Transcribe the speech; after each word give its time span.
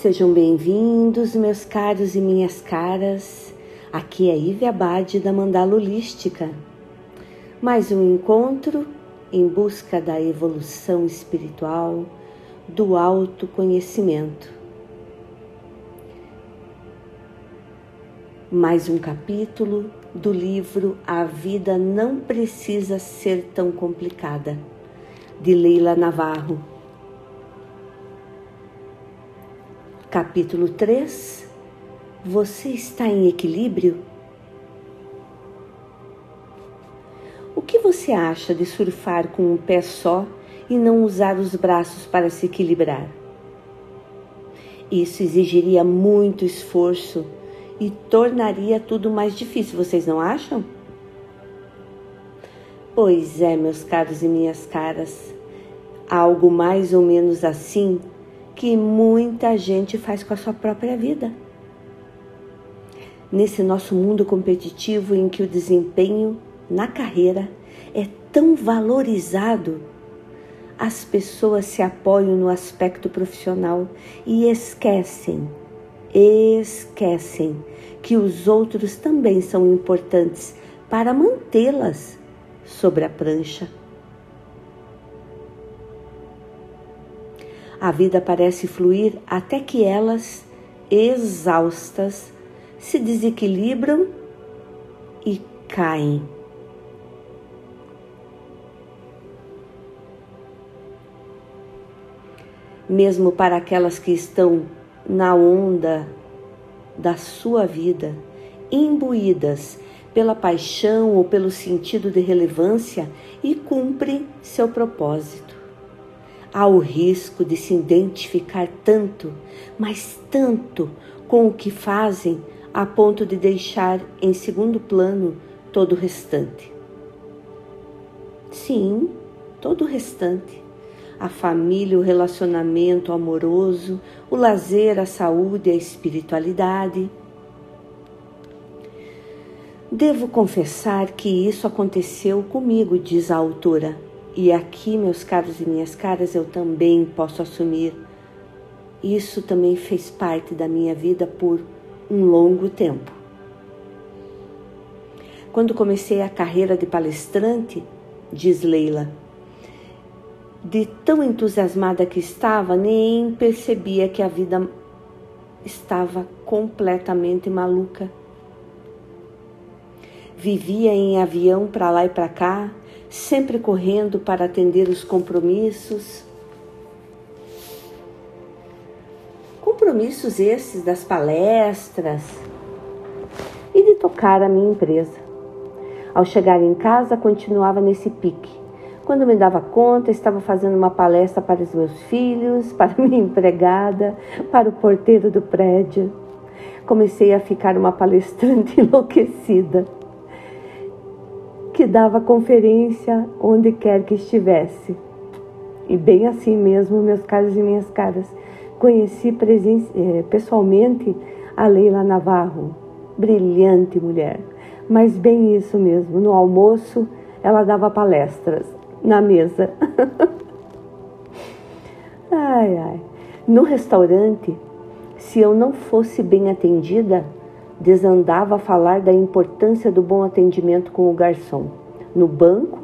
Sejam 0.00 0.32
bem-vindos, 0.32 1.34
meus 1.34 1.64
caros 1.64 2.14
e 2.14 2.20
minhas 2.20 2.60
caras. 2.60 3.52
Aqui 3.92 4.30
é 4.30 4.38
Ive 4.38 4.64
Abade 4.64 5.18
da 5.18 5.32
Mandala 5.32 5.74
Holística. 5.74 6.48
Mais 7.60 7.90
um 7.90 8.14
encontro 8.14 8.86
em 9.32 9.48
busca 9.48 10.00
da 10.00 10.22
evolução 10.22 11.04
espiritual, 11.04 12.06
do 12.68 12.96
autoconhecimento. 12.96 14.48
Mais 18.52 18.88
um 18.88 18.98
capítulo 18.98 19.90
do 20.14 20.30
livro 20.32 20.96
A 21.04 21.24
Vida 21.24 21.76
Não 21.76 22.20
Precisa 22.20 23.00
Ser 23.00 23.50
Tão 23.52 23.72
Complicada, 23.72 24.56
de 25.40 25.56
Leila 25.56 25.96
Navarro. 25.96 26.77
Capítulo 30.10 30.70
3 30.70 31.46
Você 32.24 32.70
está 32.70 33.06
em 33.06 33.28
equilíbrio? 33.28 33.98
O 37.54 37.60
que 37.60 37.78
você 37.78 38.12
acha 38.12 38.54
de 38.54 38.64
surfar 38.64 39.28
com 39.28 39.52
um 39.52 39.58
pé 39.58 39.82
só 39.82 40.24
e 40.70 40.78
não 40.78 41.04
usar 41.04 41.38
os 41.38 41.54
braços 41.54 42.06
para 42.06 42.30
se 42.30 42.46
equilibrar? 42.46 43.06
Isso 44.90 45.22
exigiria 45.22 45.84
muito 45.84 46.42
esforço 46.42 47.26
e 47.78 47.90
tornaria 47.90 48.80
tudo 48.80 49.10
mais 49.10 49.36
difícil, 49.36 49.76
vocês 49.76 50.06
não 50.06 50.18
acham? 50.18 50.64
Pois 52.94 53.42
é, 53.42 53.58
meus 53.58 53.84
caros 53.84 54.22
e 54.22 54.26
minhas 54.26 54.64
caras, 54.64 55.34
algo 56.08 56.50
mais 56.50 56.94
ou 56.94 57.02
menos 57.02 57.44
assim 57.44 58.00
que 58.58 58.76
muita 58.76 59.56
gente 59.56 59.96
faz 59.96 60.24
com 60.24 60.34
a 60.34 60.36
sua 60.36 60.52
própria 60.52 60.96
vida. 60.96 61.32
Nesse 63.30 63.62
nosso 63.62 63.94
mundo 63.94 64.24
competitivo 64.24 65.14
em 65.14 65.28
que 65.28 65.44
o 65.44 65.46
desempenho 65.46 66.38
na 66.68 66.88
carreira 66.88 67.48
é 67.94 68.08
tão 68.32 68.56
valorizado, 68.56 69.80
as 70.76 71.04
pessoas 71.04 71.66
se 71.66 71.82
apoiam 71.82 72.36
no 72.36 72.48
aspecto 72.48 73.08
profissional 73.08 73.86
e 74.26 74.50
esquecem, 74.50 75.48
esquecem 76.12 77.64
que 78.02 78.16
os 78.16 78.48
outros 78.48 78.96
também 78.96 79.40
são 79.40 79.72
importantes 79.72 80.56
para 80.90 81.14
mantê-las 81.14 82.18
sobre 82.64 83.04
a 83.04 83.08
prancha. 83.08 83.77
A 87.80 87.92
vida 87.92 88.20
parece 88.20 88.66
fluir 88.66 89.14
até 89.26 89.60
que 89.60 89.84
elas, 89.84 90.44
exaustas, 90.90 92.32
se 92.78 92.98
desequilibram 92.98 94.08
e 95.24 95.40
caem. 95.68 96.22
Mesmo 102.88 103.30
para 103.30 103.56
aquelas 103.56 103.98
que 103.98 104.12
estão 104.12 104.62
na 105.08 105.34
onda 105.34 106.08
da 106.96 107.16
sua 107.16 107.66
vida, 107.66 108.16
imbuídas 108.72 109.78
pela 110.12 110.34
paixão 110.34 111.14
ou 111.14 111.22
pelo 111.22 111.50
sentido 111.50 112.10
de 112.10 112.20
relevância 112.20 113.08
e 113.42 113.54
cumprem 113.54 114.26
seu 114.42 114.68
propósito 114.68 115.57
há 116.52 116.66
o 116.66 116.78
risco 116.78 117.44
de 117.44 117.56
se 117.56 117.74
identificar 117.74 118.68
tanto, 118.84 119.32
mas 119.78 120.18
tanto 120.30 120.90
com 121.26 121.46
o 121.46 121.52
que 121.52 121.70
fazem 121.70 122.42
a 122.72 122.86
ponto 122.86 123.26
de 123.26 123.36
deixar 123.36 124.00
em 124.20 124.32
segundo 124.32 124.80
plano 124.80 125.36
todo 125.72 125.92
o 125.92 125.96
restante. 125.96 126.72
Sim, 128.50 129.10
todo 129.60 129.84
o 129.84 129.86
restante. 129.86 130.62
A 131.20 131.28
família, 131.28 131.98
o 131.98 132.02
relacionamento 132.02 133.12
amoroso, 133.12 134.00
o 134.30 134.36
lazer, 134.36 134.98
a 135.00 135.06
saúde, 135.06 135.68
a 135.68 135.74
espiritualidade. 135.74 137.10
Devo 139.90 140.28
confessar 140.28 141.12
que 141.12 141.48
isso 141.48 141.66
aconteceu 141.66 142.44
comigo, 142.44 142.98
diz 142.98 143.30
a 143.30 143.36
autora 143.36 144.07
e 144.40 144.52
aqui, 144.52 144.96
meus 144.96 145.24
caros 145.24 145.60
e 145.60 145.68
minhas 145.68 145.96
caras, 145.96 146.32
eu 146.32 146.44
também 146.44 147.04
posso 147.04 147.42
assumir. 147.42 147.92
Isso 149.02 149.42
também 149.42 149.74
fez 149.74 150.10
parte 150.10 150.54
da 150.54 150.68
minha 150.68 150.94
vida 150.94 151.26
por 151.26 151.60
um 152.08 152.24
longo 152.24 152.68
tempo. 152.68 153.10
Quando 155.50 155.74
comecei 155.74 156.22
a 156.22 156.28
carreira 156.28 156.76
de 156.76 156.86
palestrante, 156.86 157.82
diz 158.32 158.62
Leila, 158.62 159.10
de 160.62 160.86
tão 161.04 161.20
entusiasmada 161.20 162.06
que 162.06 162.20
estava, 162.20 162.76
nem 162.76 163.32
percebia 163.32 164.08
que 164.08 164.22
a 164.22 164.28
vida 164.28 164.70
estava 165.64 166.24
completamente 166.44 167.50
maluca. 167.50 168.08
Vivia 170.36 170.94
em 170.94 171.20
avião 171.20 171.66
para 171.66 171.90
lá 171.90 172.04
e 172.04 172.08
para 172.08 172.28
cá, 172.28 172.70
sempre 173.08 173.58
correndo 173.58 174.18
para 174.18 174.44
atender 174.44 174.88
os 174.88 175.02
compromissos. 175.02 176.24
Compromissos 179.60 180.38
esses 180.38 180.82
das 180.82 181.04
palestras 181.04 182.22
e 183.74 183.82
de 183.82 183.94
tocar 183.94 184.42
a 184.42 184.48
minha 184.48 184.70
empresa. 184.70 185.16
Ao 186.14 186.24
chegar 186.24 186.60
em 186.60 186.74
casa, 186.74 187.16
continuava 187.16 187.80
nesse 187.80 188.10
pique. 188.10 188.50
Quando 189.04 189.26
me 189.26 189.36
dava 189.36 189.60
conta, 189.60 190.10
estava 190.10 190.40
fazendo 190.40 190.76
uma 190.76 190.90
palestra 190.90 191.40
para 191.40 191.62
os 191.62 191.74
meus 191.74 192.02
filhos, 192.02 192.72
para 192.74 192.94
minha 192.98 193.22
empregada, 193.22 194.16
para 194.50 194.68
o 194.68 194.72
porteiro 194.72 195.30
do 195.30 195.40
prédio. 195.40 196.12
Comecei 196.84 197.32
a 197.32 197.40
ficar 197.40 197.76
uma 197.76 197.92
palestrante 197.92 198.80
enlouquecida 198.80 199.97
que 201.78 201.86
dava 201.86 202.20
conferência 202.20 203.24
onde 203.40 203.70
quer 203.70 204.02
que 204.02 204.14
estivesse. 204.14 204.96
E 205.88 205.96
bem 205.96 206.26
assim 206.26 206.56
mesmo, 206.56 207.00
meus 207.00 207.22
caros 207.22 207.56
e 207.56 207.62
minhas 207.62 207.88
caras, 207.90 208.26
conheci 208.80 209.32
eh, 209.94 210.24
pessoalmente 210.28 211.16
a 211.56 211.68
Leila 211.68 212.02
Navarro, 212.02 212.74
brilhante 213.16 214.00
mulher. 214.00 214.40
Mas 214.90 215.16
bem 215.16 215.54
isso 215.54 215.78
mesmo, 215.78 216.18
no 216.18 216.32
almoço 216.32 217.06
ela 217.44 217.62
dava 217.62 217.88
palestras 217.88 218.66
na 219.00 219.20
mesa. 219.20 219.70
ai, 222.28 222.76
ai. 222.76 223.00
No 223.46 223.62
restaurante, 223.62 224.52
se 225.16 225.38
eu 225.38 225.54
não 225.54 225.72
fosse 225.72 226.24
bem 226.24 226.50
atendida, 226.50 227.24
desandava 227.80 228.56
a 228.56 228.58
falar 228.58 229.00
da 229.00 229.12
importância 229.12 229.90
do 229.90 230.02
bom 230.02 230.22
atendimento 230.22 230.90
com 230.90 231.10
o 231.10 231.14
garçom. 231.14 231.66
No 232.14 232.26
banco, 232.26 232.78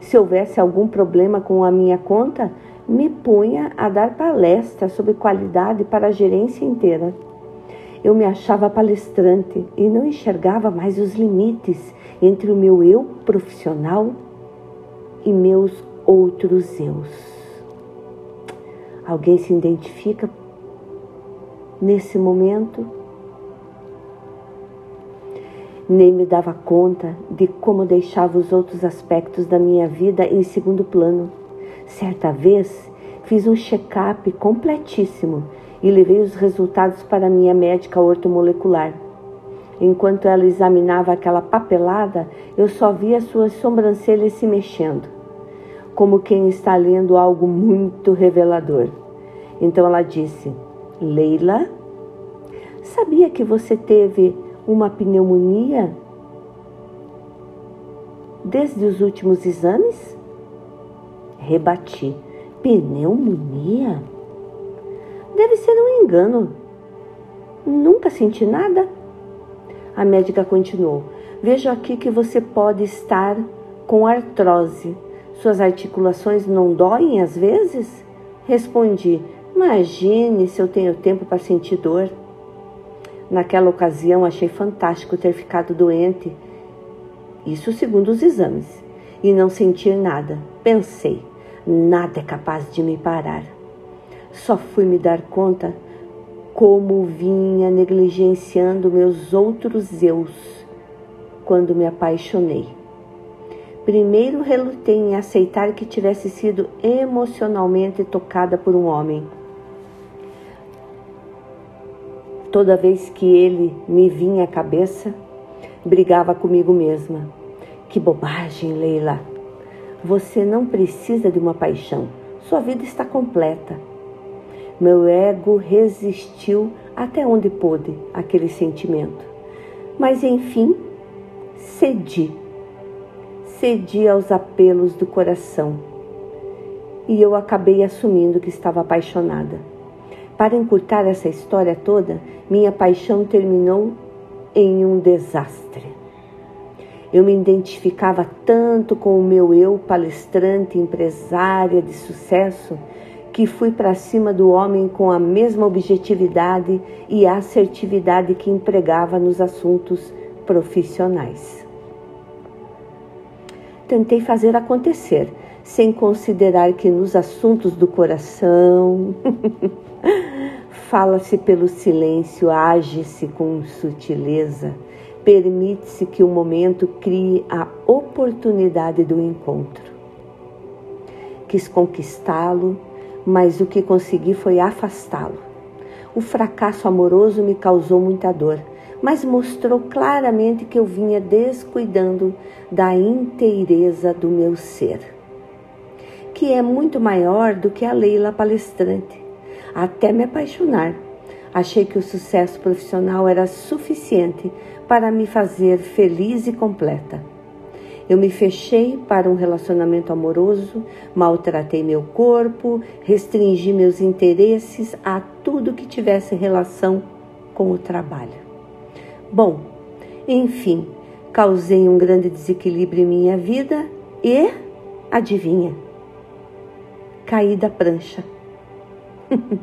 se 0.00 0.16
houvesse 0.18 0.58
algum 0.60 0.88
problema 0.88 1.40
com 1.40 1.62
a 1.62 1.70
minha 1.70 1.98
conta, 1.98 2.50
me 2.88 3.08
punha 3.08 3.72
a 3.76 3.88
dar 3.88 4.16
palestra 4.16 4.88
sobre 4.88 5.14
qualidade 5.14 5.84
para 5.84 6.08
a 6.08 6.10
gerência 6.10 6.64
inteira. 6.64 7.14
Eu 8.02 8.14
me 8.14 8.24
achava 8.24 8.70
palestrante 8.70 9.64
e 9.76 9.88
não 9.88 10.06
enxergava 10.06 10.70
mais 10.70 10.98
os 10.98 11.14
limites 11.14 11.94
entre 12.20 12.50
o 12.50 12.56
meu 12.56 12.82
eu 12.82 13.04
profissional 13.24 14.10
e 15.24 15.32
meus 15.32 15.72
outros 16.06 16.80
eus. 16.80 17.08
Alguém 19.06 19.38
se 19.38 19.52
identifica 19.52 20.28
nesse 21.80 22.18
momento? 22.18 22.99
Nem 25.90 26.12
me 26.12 26.24
dava 26.24 26.54
conta 26.54 27.16
de 27.28 27.48
como 27.48 27.84
deixava 27.84 28.38
os 28.38 28.52
outros 28.52 28.84
aspectos 28.84 29.44
da 29.44 29.58
minha 29.58 29.88
vida 29.88 30.24
em 30.24 30.44
segundo 30.44 30.84
plano. 30.84 31.32
Certa 31.84 32.30
vez, 32.30 32.88
fiz 33.24 33.44
um 33.48 33.56
check-up 33.56 34.30
completíssimo 34.34 35.42
e 35.82 35.90
levei 35.90 36.20
os 36.20 36.36
resultados 36.36 37.02
para 37.02 37.28
minha 37.28 37.52
médica 37.52 38.00
ortomolecular. 38.00 38.94
Enquanto 39.80 40.28
ela 40.28 40.44
examinava 40.44 41.10
aquela 41.10 41.42
papelada, 41.42 42.28
eu 42.56 42.68
só 42.68 42.92
via 42.92 43.20
suas 43.20 43.52
sobrancelhas 43.54 44.34
se 44.34 44.46
mexendo, 44.46 45.08
como 45.92 46.20
quem 46.20 46.48
está 46.48 46.76
lendo 46.76 47.16
algo 47.16 47.48
muito 47.48 48.12
revelador. 48.12 48.90
Então 49.60 49.84
ela 49.84 50.02
disse: 50.02 50.52
Leila, 51.00 51.66
sabia 52.80 53.28
que 53.28 53.42
você 53.42 53.76
teve 53.76 54.36
uma 54.70 54.88
pneumonia 54.88 55.92
desde 58.44 58.84
os 58.84 59.00
últimos 59.00 59.44
exames? 59.44 60.16
Rebati: 61.38 62.14
Pneumonia? 62.62 64.00
Deve 65.34 65.56
ser 65.56 65.72
um 65.72 66.02
engano. 66.02 66.52
Nunca 67.66 68.10
senti 68.10 68.46
nada. 68.46 68.88
A 69.96 70.04
médica 70.04 70.44
continuou: 70.44 71.02
Vejo 71.42 71.68
aqui 71.68 71.96
que 71.96 72.10
você 72.10 72.40
pode 72.40 72.84
estar 72.84 73.36
com 73.88 74.06
artrose. 74.06 74.96
Suas 75.34 75.60
articulações 75.60 76.46
não 76.46 76.72
doem 76.72 77.20
às 77.20 77.36
vezes? 77.36 78.04
Respondi: 78.46 79.20
Imagine 79.54 80.46
se 80.46 80.62
eu 80.62 80.68
tenho 80.68 80.94
tempo 80.94 81.24
para 81.24 81.38
sentir 81.38 81.76
dor. 81.76 82.08
Naquela 83.30 83.70
ocasião 83.70 84.24
achei 84.24 84.48
fantástico 84.48 85.16
ter 85.16 85.32
ficado 85.32 85.72
doente, 85.72 86.36
isso 87.46 87.72
segundo 87.72 88.10
os 88.10 88.22
exames, 88.22 88.66
e 89.22 89.32
não 89.32 89.48
sentir 89.48 89.94
nada. 89.96 90.38
Pensei: 90.64 91.22
nada 91.66 92.20
é 92.20 92.22
capaz 92.22 92.72
de 92.72 92.82
me 92.82 92.98
parar. 92.98 93.44
Só 94.32 94.56
fui 94.56 94.84
me 94.84 94.98
dar 94.98 95.22
conta 95.22 95.74
como 96.52 97.04
vinha 97.04 97.70
negligenciando 97.70 98.90
meus 98.90 99.32
outros 99.32 100.02
eus 100.02 100.30
quando 101.44 101.74
me 101.74 101.86
apaixonei. 101.86 102.68
Primeiro 103.84 104.42
relutei 104.42 104.96
em 104.96 105.16
aceitar 105.16 105.72
que 105.72 105.86
tivesse 105.86 106.28
sido 106.28 106.68
emocionalmente 106.82 108.04
tocada 108.04 108.58
por 108.58 108.74
um 108.74 108.86
homem. 108.86 109.26
Toda 112.52 112.76
vez 112.76 113.08
que 113.10 113.26
ele 113.26 113.72
me 113.86 114.08
vinha 114.08 114.42
à 114.42 114.46
cabeça, 114.46 115.14
brigava 115.84 116.34
comigo 116.34 116.72
mesma. 116.72 117.28
Que 117.88 118.00
bobagem, 118.00 118.72
Leila! 118.72 119.20
Você 120.02 120.44
não 120.44 120.66
precisa 120.66 121.30
de 121.30 121.38
uma 121.38 121.54
paixão. 121.54 122.08
Sua 122.40 122.58
vida 122.58 122.82
está 122.82 123.04
completa. 123.04 123.78
Meu 124.80 125.06
ego 125.06 125.56
resistiu 125.56 126.72
até 126.96 127.24
onde 127.24 127.48
pôde 127.48 127.94
aquele 128.12 128.48
sentimento. 128.48 129.24
Mas 129.96 130.24
enfim, 130.24 130.74
cedi. 131.56 132.32
Cedi 133.44 134.08
aos 134.08 134.32
apelos 134.32 134.94
do 134.94 135.06
coração. 135.06 135.78
E 137.06 137.22
eu 137.22 137.36
acabei 137.36 137.84
assumindo 137.84 138.40
que 138.40 138.48
estava 138.48 138.80
apaixonada. 138.80 139.58
Para 140.40 140.56
encurtar 140.56 141.06
essa 141.06 141.28
história 141.28 141.76
toda, 141.76 142.18
minha 142.48 142.72
paixão 142.72 143.26
terminou 143.26 143.92
em 144.54 144.86
um 144.86 144.98
desastre. 144.98 145.84
Eu 147.12 147.22
me 147.22 147.34
identificava 147.34 148.26
tanto 148.46 148.96
com 148.96 149.20
o 149.20 149.22
meu 149.22 149.52
eu 149.52 149.78
palestrante, 149.86 150.78
empresária 150.78 151.82
de 151.82 151.92
sucesso, 151.92 152.78
que 153.34 153.46
fui 153.46 153.70
para 153.70 153.92
cima 153.92 154.32
do 154.32 154.48
homem 154.48 154.88
com 154.88 155.10
a 155.10 155.18
mesma 155.18 155.66
objetividade 155.66 156.80
e 157.06 157.26
assertividade 157.26 158.34
que 158.34 158.48
empregava 158.48 159.18
nos 159.18 159.42
assuntos 159.42 160.10
profissionais. 160.46 161.66
Tentei 163.86 164.22
fazer 164.22 164.56
acontecer, 164.56 165.28
sem 165.70 165.92
considerar 165.92 166.72
que 166.72 166.90
nos 166.90 167.14
assuntos 167.14 167.74
do 167.74 167.86
coração 167.86 169.14
fala-se 170.90 171.38
pelo 171.38 171.68
silêncio, 171.68 172.50
age-se 172.50 173.28
com 173.28 173.62
sutileza, 173.64 174.74
permite-se 175.24 176.06
que 176.06 176.22
o 176.22 176.28
momento 176.28 176.86
crie 177.00 177.44
a 177.48 177.68
oportunidade 177.86 179.04
do 179.04 179.20
encontro. 179.20 179.84
Quis 181.46 181.68
conquistá-lo 181.68 182.76
mas 183.24 183.60
o 183.60 183.66
que 183.66 183.82
consegui 183.82 184.34
foi 184.34 184.58
afastá-lo. 184.58 185.38
O 186.14 186.20
fracasso 186.20 186.88
amoroso 186.88 187.42
me 187.42 187.54
causou 187.54 188.00
muita 188.00 188.32
dor, 188.32 188.58
mas 189.02 189.24
mostrou 189.24 189.80
claramente 189.80 190.64
que 190.64 190.78
eu 190.78 190.84
vinha 190.84 191.20
descuidando 191.20 192.34
da 192.70 192.94
inteireza 192.96 194.12
do 194.12 194.28
meu 194.28 194.56
ser, 194.56 195.14
que 196.40 196.50
é 196.50 196.62
muito 196.62 196.98
maior 196.98 197.54
do 197.54 197.68
que 197.68 197.84
a 197.84 197.92
Leila 197.92 198.32
palestrante. 198.32 199.22
Até 199.74 200.10
me 200.10 200.24
apaixonar, 200.24 200.94
achei 201.52 201.84
que 201.84 201.98
o 201.98 202.02
sucesso 202.02 202.58
profissional 202.60 203.28
era 203.28 203.46
suficiente 203.46 204.50
para 204.88 205.10
me 205.10 205.26
fazer 205.26 205.76
feliz 205.76 206.46
e 206.46 206.52
completa. 206.54 207.22
Eu 208.08 208.16
me 208.16 208.30
fechei 208.30 208.98
para 209.06 209.28
um 209.28 209.34
relacionamento 209.34 210.14
amoroso, 210.14 210.82
maltratei 211.14 211.82
meu 211.82 212.00
corpo, 212.00 212.80
restringi 213.02 213.70
meus 213.70 214.00
interesses 214.00 214.96
a 215.04 215.20
tudo 215.44 215.74
que 215.74 215.84
tivesse 215.84 216.34
relação 216.34 217.02
com 217.52 217.70
o 217.70 217.76
trabalho. 217.76 218.40
Bom, 219.30 219.60
enfim, 220.26 220.86
causei 221.34 221.86
um 221.86 221.98
grande 221.98 222.30
desequilíbrio 222.30 223.02
em 223.02 223.06
minha 223.06 223.36
vida 223.36 223.84
e, 224.24 224.48
adivinha, 225.10 225.89
caí 227.30 227.54
da 227.54 227.70
prancha. 227.70 228.24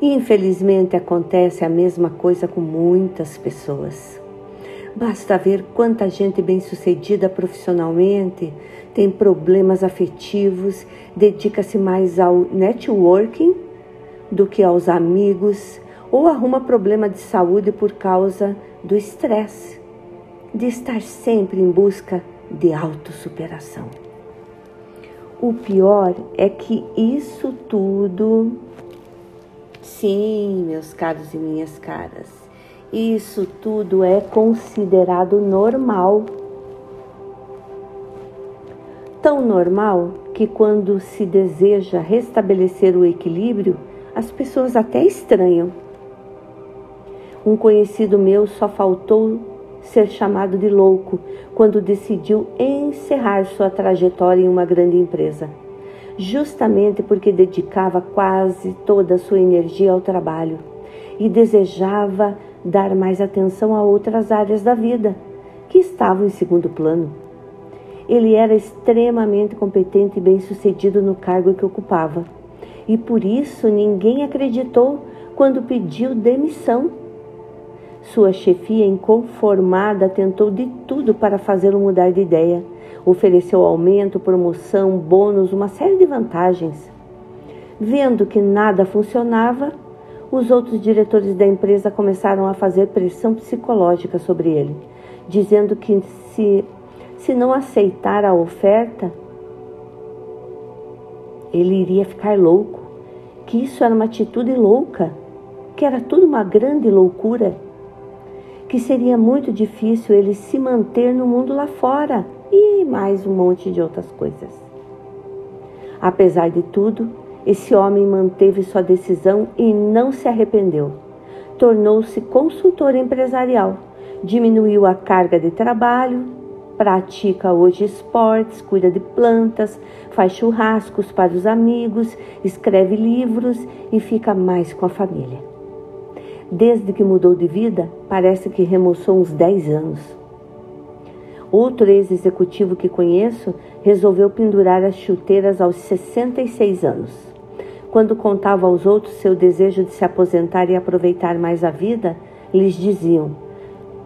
Infelizmente 0.00 0.94
acontece 0.94 1.64
a 1.64 1.68
mesma 1.68 2.10
coisa 2.10 2.46
com 2.46 2.60
muitas 2.60 3.36
pessoas. 3.36 4.20
Basta 4.94 5.36
ver 5.36 5.64
quanta 5.74 6.08
gente 6.08 6.40
bem-sucedida 6.40 7.28
profissionalmente 7.28 8.52
tem 8.94 9.10
problemas 9.10 9.82
afetivos, 9.82 10.86
dedica-se 11.16 11.76
mais 11.76 12.20
ao 12.20 12.46
networking 12.52 13.56
do 14.30 14.46
que 14.46 14.62
aos 14.62 14.88
amigos, 14.88 15.80
ou 16.08 16.28
arruma 16.28 16.60
problema 16.60 17.08
de 17.08 17.18
saúde 17.18 17.72
por 17.72 17.92
causa 17.92 18.56
do 18.84 18.96
estresse, 18.96 19.80
de 20.54 20.66
estar 20.66 21.02
sempre 21.02 21.60
em 21.60 21.70
busca 21.70 22.22
de 22.48 22.72
autossuperação. 22.72 24.07
O 25.40 25.52
pior 25.52 26.16
é 26.36 26.48
que 26.48 26.84
isso 26.96 27.52
tudo, 27.68 28.54
sim, 29.80 30.64
meus 30.66 30.92
caros 30.92 31.32
e 31.32 31.36
minhas 31.36 31.78
caras, 31.78 32.26
isso 32.92 33.46
tudo 33.62 34.02
é 34.02 34.20
considerado 34.20 35.40
normal. 35.40 36.24
Tão 39.22 39.40
normal 39.40 40.10
que, 40.34 40.44
quando 40.48 40.98
se 40.98 41.24
deseja 41.24 42.00
restabelecer 42.00 42.96
o 42.96 43.04
equilíbrio, 43.04 43.76
as 44.16 44.32
pessoas 44.32 44.74
até 44.74 45.04
estranham. 45.04 45.72
Um 47.46 47.56
conhecido 47.56 48.18
meu 48.18 48.48
só 48.48 48.68
faltou 48.68 49.57
ser 49.82 50.08
chamado 50.08 50.58
de 50.58 50.68
louco 50.68 51.18
quando 51.54 51.80
decidiu 51.80 52.46
encerrar 52.58 53.44
sua 53.46 53.70
trajetória 53.70 54.42
em 54.42 54.48
uma 54.48 54.64
grande 54.64 54.96
empresa, 54.96 55.48
justamente 56.16 57.02
porque 57.02 57.32
dedicava 57.32 58.00
quase 58.00 58.74
toda 58.84 59.14
a 59.14 59.18
sua 59.18 59.38
energia 59.38 59.92
ao 59.92 60.00
trabalho 60.00 60.58
e 61.18 61.28
desejava 61.28 62.36
dar 62.64 62.94
mais 62.94 63.20
atenção 63.20 63.74
a 63.74 63.82
outras 63.82 64.30
áreas 64.30 64.62
da 64.62 64.74
vida 64.74 65.16
que 65.68 65.78
estavam 65.78 66.26
em 66.26 66.30
segundo 66.30 66.68
plano. 66.68 67.10
Ele 68.08 68.34
era 68.34 68.54
extremamente 68.54 69.54
competente 69.54 70.18
e 70.18 70.22
bem-sucedido 70.22 71.02
no 71.02 71.14
cargo 71.14 71.54
que 71.54 71.64
ocupava, 71.64 72.24
e 72.86 72.96
por 72.96 73.22
isso 73.22 73.68
ninguém 73.68 74.22
acreditou 74.22 75.00
quando 75.36 75.62
pediu 75.62 76.14
demissão. 76.14 76.90
Sua 78.14 78.32
chefia 78.32 78.86
inconformada 78.86 80.08
tentou 80.08 80.50
de 80.50 80.66
tudo 80.86 81.12
para 81.12 81.36
fazê-lo 81.36 81.78
mudar 81.78 82.10
de 82.10 82.22
ideia. 82.22 82.64
Ofereceu 83.04 83.62
aumento, 83.62 84.18
promoção, 84.18 84.96
bônus, 84.96 85.52
uma 85.52 85.68
série 85.68 85.96
de 85.96 86.06
vantagens. 86.06 86.90
Vendo 87.78 88.24
que 88.24 88.40
nada 88.40 88.86
funcionava, 88.86 89.72
os 90.32 90.50
outros 90.50 90.80
diretores 90.80 91.34
da 91.34 91.46
empresa 91.46 91.90
começaram 91.90 92.46
a 92.46 92.54
fazer 92.54 92.88
pressão 92.88 93.34
psicológica 93.34 94.18
sobre 94.18 94.48
ele, 94.48 94.74
dizendo 95.28 95.76
que 95.76 96.00
se, 96.32 96.64
se 97.18 97.34
não 97.34 97.52
aceitar 97.52 98.24
a 98.24 98.32
oferta, 98.32 99.12
ele 101.52 101.74
iria 101.74 102.06
ficar 102.06 102.38
louco, 102.38 102.80
que 103.46 103.62
isso 103.62 103.84
era 103.84 103.94
uma 103.94 104.06
atitude 104.06 104.54
louca, 104.54 105.12
que 105.76 105.84
era 105.84 106.00
tudo 106.00 106.26
uma 106.26 106.42
grande 106.42 106.90
loucura, 106.90 107.67
que 108.68 108.78
seria 108.78 109.16
muito 109.16 109.52
difícil 109.52 110.14
ele 110.14 110.34
se 110.34 110.58
manter 110.58 111.14
no 111.14 111.26
mundo 111.26 111.54
lá 111.54 111.66
fora 111.66 112.26
e 112.52 112.84
mais 112.84 113.26
um 113.26 113.32
monte 113.32 113.70
de 113.70 113.80
outras 113.80 114.10
coisas. 114.12 114.62
Apesar 116.00 116.50
de 116.50 116.62
tudo, 116.62 117.08
esse 117.46 117.74
homem 117.74 118.06
manteve 118.06 118.62
sua 118.62 118.82
decisão 118.82 119.48
e 119.56 119.72
não 119.72 120.12
se 120.12 120.28
arrependeu. 120.28 120.92
Tornou-se 121.56 122.20
consultor 122.20 122.94
empresarial, 122.94 123.78
diminuiu 124.22 124.86
a 124.86 124.94
carga 124.94 125.40
de 125.40 125.50
trabalho 125.50 126.38
pratica 126.78 127.52
hoje 127.52 127.84
esportes, 127.84 128.62
cuida 128.62 128.88
de 128.88 129.00
plantas, 129.00 129.78
faz 130.12 130.32
churrascos 130.32 131.10
para 131.10 131.32
os 131.32 131.44
amigos, 131.44 132.16
escreve 132.44 132.94
livros 132.94 133.58
e 133.92 133.98
fica 133.98 134.32
mais 134.32 134.72
com 134.72 134.86
a 134.86 134.88
família. 134.88 135.57
Desde 136.50 136.94
que 136.94 137.04
mudou 137.04 137.34
de 137.34 137.46
vida, 137.46 137.88
parece 138.08 138.48
que 138.48 138.62
remoçou 138.62 139.20
uns 139.20 139.30
10 139.30 139.68
anos. 139.68 140.00
Outro 141.52 141.90
ex-executivo 141.90 142.74
que 142.74 142.88
conheço 142.88 143.54
resolveu 143.82 144.30
pendurar 144.30 144.82
as 144.82 144.94
chuteiras 144.94 145.60
aos 145.60 145.76
66 145.76 146.84
anos. 146.84 147.10
Quando 147.90 148.16
contava 148.16 148.66
aos 148.66 148.86
outros 148.86 149.14
seu 149.14 149.34
desejo 149.34 149.84
de 149.84 149.92
se 149.92 150.04
aposentar 150.04 150.68
e 150.70 150.76
aproveitar 150.76 151.38
mais 151.38 151.64
a 151.64 151.70
vida, 151.70 152.16
lhes 152.52 152.74
diziam: 152.74 153.30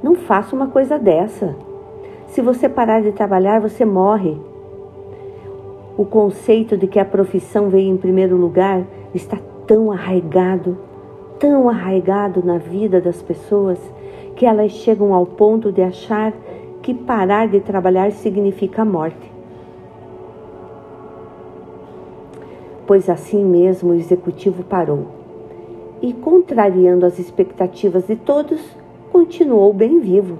Não 0.02 0.14
faça 0.14 0.54
uma 0.54 0.68
coisa 0.68 0.98
dessa. 0.98 1.54
Se 2.28 2.40
você 2.40 2.68
parar 2.68 3.02
de 3.02 3.12
trabalhar, 3.12 3.60
você 3.60 3.84
morre. 3.84 4.36
O 5.96 6.04
conceito 6.04 6.76
de 6.76 6.86
que 6.86 6.98
a 6.98 7.04
profissão 7.04 7.68
veio 7.68 7.88
em 7.88 7.96
primeiro 7.96 8.36
lugar 8.36 8.84
está 9.14 9.38
tão 9.66 9.92
arraigado, 9.92 10.78
tão 11.42 11.68
arraigado 11.68 12.40
na 12.40 12.56
vida 12.56 13.00
das 13.00 13.20
pessoas, 13.20 13.76
que 14.36 14.46
elas 14.46 14.70
chegam 14.70 15.12
ao 15.12 15.26
ponto 15.26 15.72
de 15.72 15.82
achar 15.82 16.32
que 16.80 16.94
parar 16.94 17.48
de 17.48 17.58
trabalhar 17.58 18.12
significa 18.12 18.84
morte. 18.84 19.32
Pois 22.86 23.10
assim 23.10 23.44
mesmo 23.44 23.90
o 23.90 23.94
executivo 23.94 24.62
parou 24.62 25.06
e, 26.00 26.12
contrariando 26.12 27.04
as 27.04 27.18
expectativas 27.18 28.06
de 28.06 28.14
todos, 28.14 28.60
continuou 29.10 29.72
bem 29.72 29.98
vivo. 29.98 30.38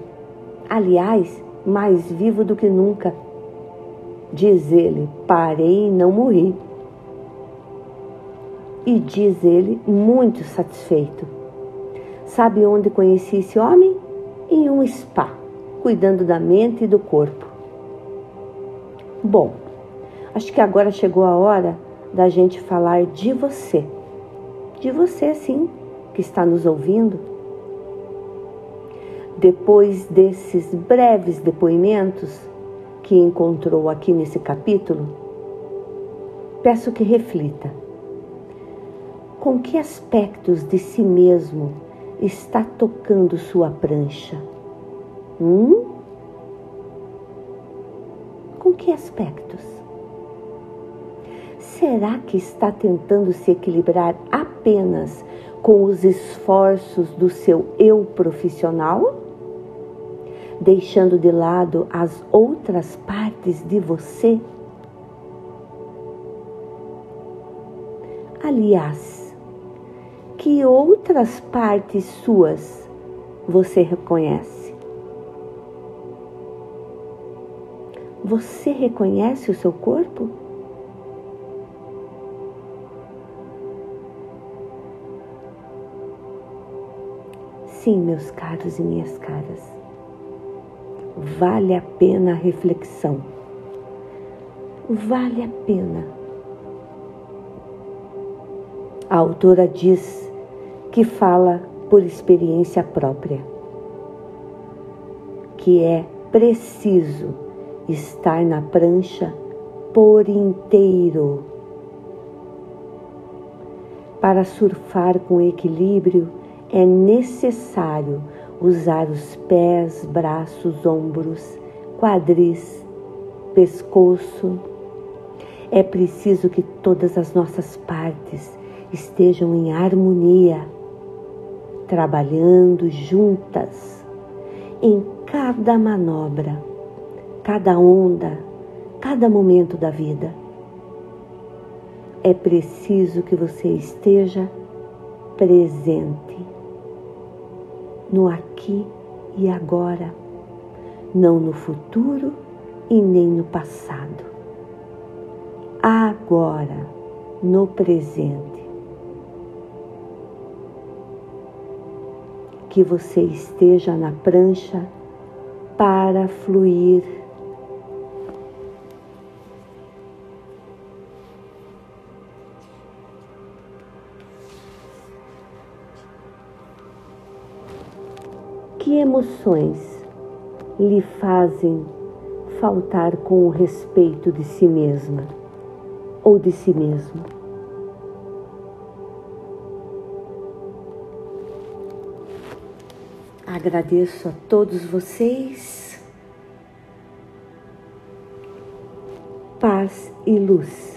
Aliás, 0.71 1.42
mais 1.66 2.12
vivo 2.12 2.44
do 2.44 2.54
que 2.54 2.68
nunca. 2.68 3.12
Diz 4.32 4.71
ele: 4.71 5.09
Parei 5.26 5.88
e 5.88 5.90
não 5.90 6.12
morri. 6.12 6.54
E 8.85 8.99
diz 8.99 9.45
ele, 9.45 9.81
muito 9.87 10.43
satisfeito. 10.45 11.27
Sabe 12.27 12.65
onde 12.65 12.91
conheci 12.91 13.37
esse 13.37 13.59
homem? 13.59 13.97
Em 14.51 14.69
um 14.69 14.87
spa, 14.87 15.31
cuidando 15.83 16.25
da 16.25 16.41
mente 16.41 16.85
e 16.85 16.87
do 16.87 16.99
corpo. 16.99 17.47
Bom, 19.23 19.53
acho 20.35 20.53
que 20.53 20.61
agora 20.61 20.91
chegou 20.91 21.25
a 21.25 21.37
hora 21.37 21.77
da 22.12 22.29
gente 22.29 22.61
falar 22.61 23.07
de 23.07 23.33
você. 23.33 23.85
De 24.81 24.91
você, 24.91 25.35
sim, 25.35 25.71
que 26.12 26.21
está 26.21 26.45
nos 26.45 26.67
ouvindo 26.67 27.33
depois 29.43 30.07
desses 30.07 30.73
breves 30.73 31.41
depoimentos 31.41 32.41
que 33.03 33.17
encontrou 33.17 33.89
aqui 33.89 34.12
nesse 34.12 34.39
capítulo, 34.39 35.09
peço 36.62 36.93
que 36.93 37.03
reflita. 37.03 37.82
Com 39.43 39.59
que 39.59 39.77
aspectos 39.77 40.63
de 40.63 40.79
si 40.79 41.03
mesmo 41.03 41.73
está 42.21 42.63
tocando 42.63 43.37
sua 43.37 43.71
prancha? 43.71 44.41
Hum? 45.41 45.85
Com 48.61 48.73
que 48.73 48.93
aspectos? 48.93 49.61
Será 51.59 52.21
que 52.21 52.37
está 52.37 52.71
tentando 52.71 53.33
se 53.33 53.51
equilibrar 53.51 54.15
apenas 54.31 55.25
com 55.61 55.83
os 55.83 56.05
esforços 56.05 57.11
do 57.11 57.29
seu 57.29 57.67
eu 57.81 58.05
profissional? 58.15 59.17
deixando 60.61 61.19
de 61.19 61.33
lado 61.33 61.89
as 61.91 62.25
outras 62.31 62.95
partes 62.95 63.61
de 63.67 63.81
você? 63.81 64.41
Aliás, 68.45 69.22
que 70.43 70.65
outras 70.65 71.39
partes 71.39 72.05
suas 72.05 72.91
você 73.49 73.81
reconhece? 73.81 74.75
Você 78.25 78.73
reconhece 78.73 79.53
o 79.53 79.55
seu 79.55 79.73
corpo? 79.73 80.29
Sim, 87.67 87.99
meus 87.99 88.33
caros 88.33 88.81
e 88.81 88.83
minhas 88.83 89.17
caras 89.19 89.61
vale 91.39 91.77
a 91.77 91.83
pena 91.83 92.33
a 92.33 92.35
reflexão. 92.35 93.23
Vale 94.91 95.45
a 95.45 95.49
pena. 95.67 96.05
A 99.09 99.17
autora 99.19 99.69
diz 99.69 100.32
que 100.93 101.05
fala 101.05 101.63
por 101.89 102.03
experiência 102.03 102.83
própria, 102.83 103.41
que 105.57 105.83
é 105.83 106.05
preciso 106.31 107.35
estar 107.89 108.45
na 108.45 108.61
prancha 108.61 109.35
por 109.95 110.29
inteiro. 110.29 111.45
Para 114.21 114.45
surfar 114.45 115.19
com 115.21 115.41
equilíbrio 115.41 116.29
é 116.71 116.85
necessário 116.85 118.23
usar 118.61 119.09
os 119.09 119.35
pés, 119.49 120.05
braços, 120.05 120.85
ombros, 120.85 121.59
quadris, 121.99 122.85
pescoço. 123.55 124.61
É 125.71 125.83
preciso 125.83 126.51
que 126.51 126.63
todas 126.63 127.17
as 127.17 127.33
nossas 127.33 127.79
partes 127.79 128.57
estejam 128.93 129.55
em 129.55 129.73
harmonia, 129.73 130.67
trabalhando 131.93 132.89
juntas 132.89 134.03
em 134.81 135.05
cada 135.27 135.79
manobra, 135.79 136.59
cada 137.43 137.79
onda, 137.79 138.39
cada 138.99 139.29
momento 139.29 139.77
da 139.77 139.91
vida. 139.91 140.33
É 142.25 142.33
preciso 142.33 143.21
que 143.21 143.37
você 143.37 143.69
esteja 143.69 144.51
presente 145.37 146.39
no 148.11 148.27
aqui 148.27 148.87
e 149.37 149.51
agora, 149.51 150.15
não 151.15 151.39
no 151.39 151.53
futuro 151.53 152.33
e 152.89 153.03
nem 153.03 153.27
no 153.27 153.45
passado. 153.45 154.25
Agora, 155.83 156.87
no 157.43 157.67
presente. 157.67 158.51
Que 162.73 162.83
você 162.83 163.21
esteja 163.21 163.95
na 163.95 164.12
prancha 164.12 164.83
para 165.76 166.26
fluir 166.26 167.02
Que 178.79 178.97
emoções 178.97 180.02
lhe 180.81 181.02
fazem 181.02 181.85
faltar 182.59 183.19
com 183.19 183.49
o 183.49 183.50
respeito 183.50 184.33
de 184.33 184.45
si 184.45 184.67
mesma 184.67 185.25
ou 186.25 186.38
de 186.38 186.50
si 186.50 186.73
mesmo? 186.73 187.42
Agradeço 193.54 194.30
a 194.30 194.32
todos 194.49 194.82
vocês. 194.82 196.02
Paz 199.61 200.11
e 200.26 200.38
luz. 200.38 200.92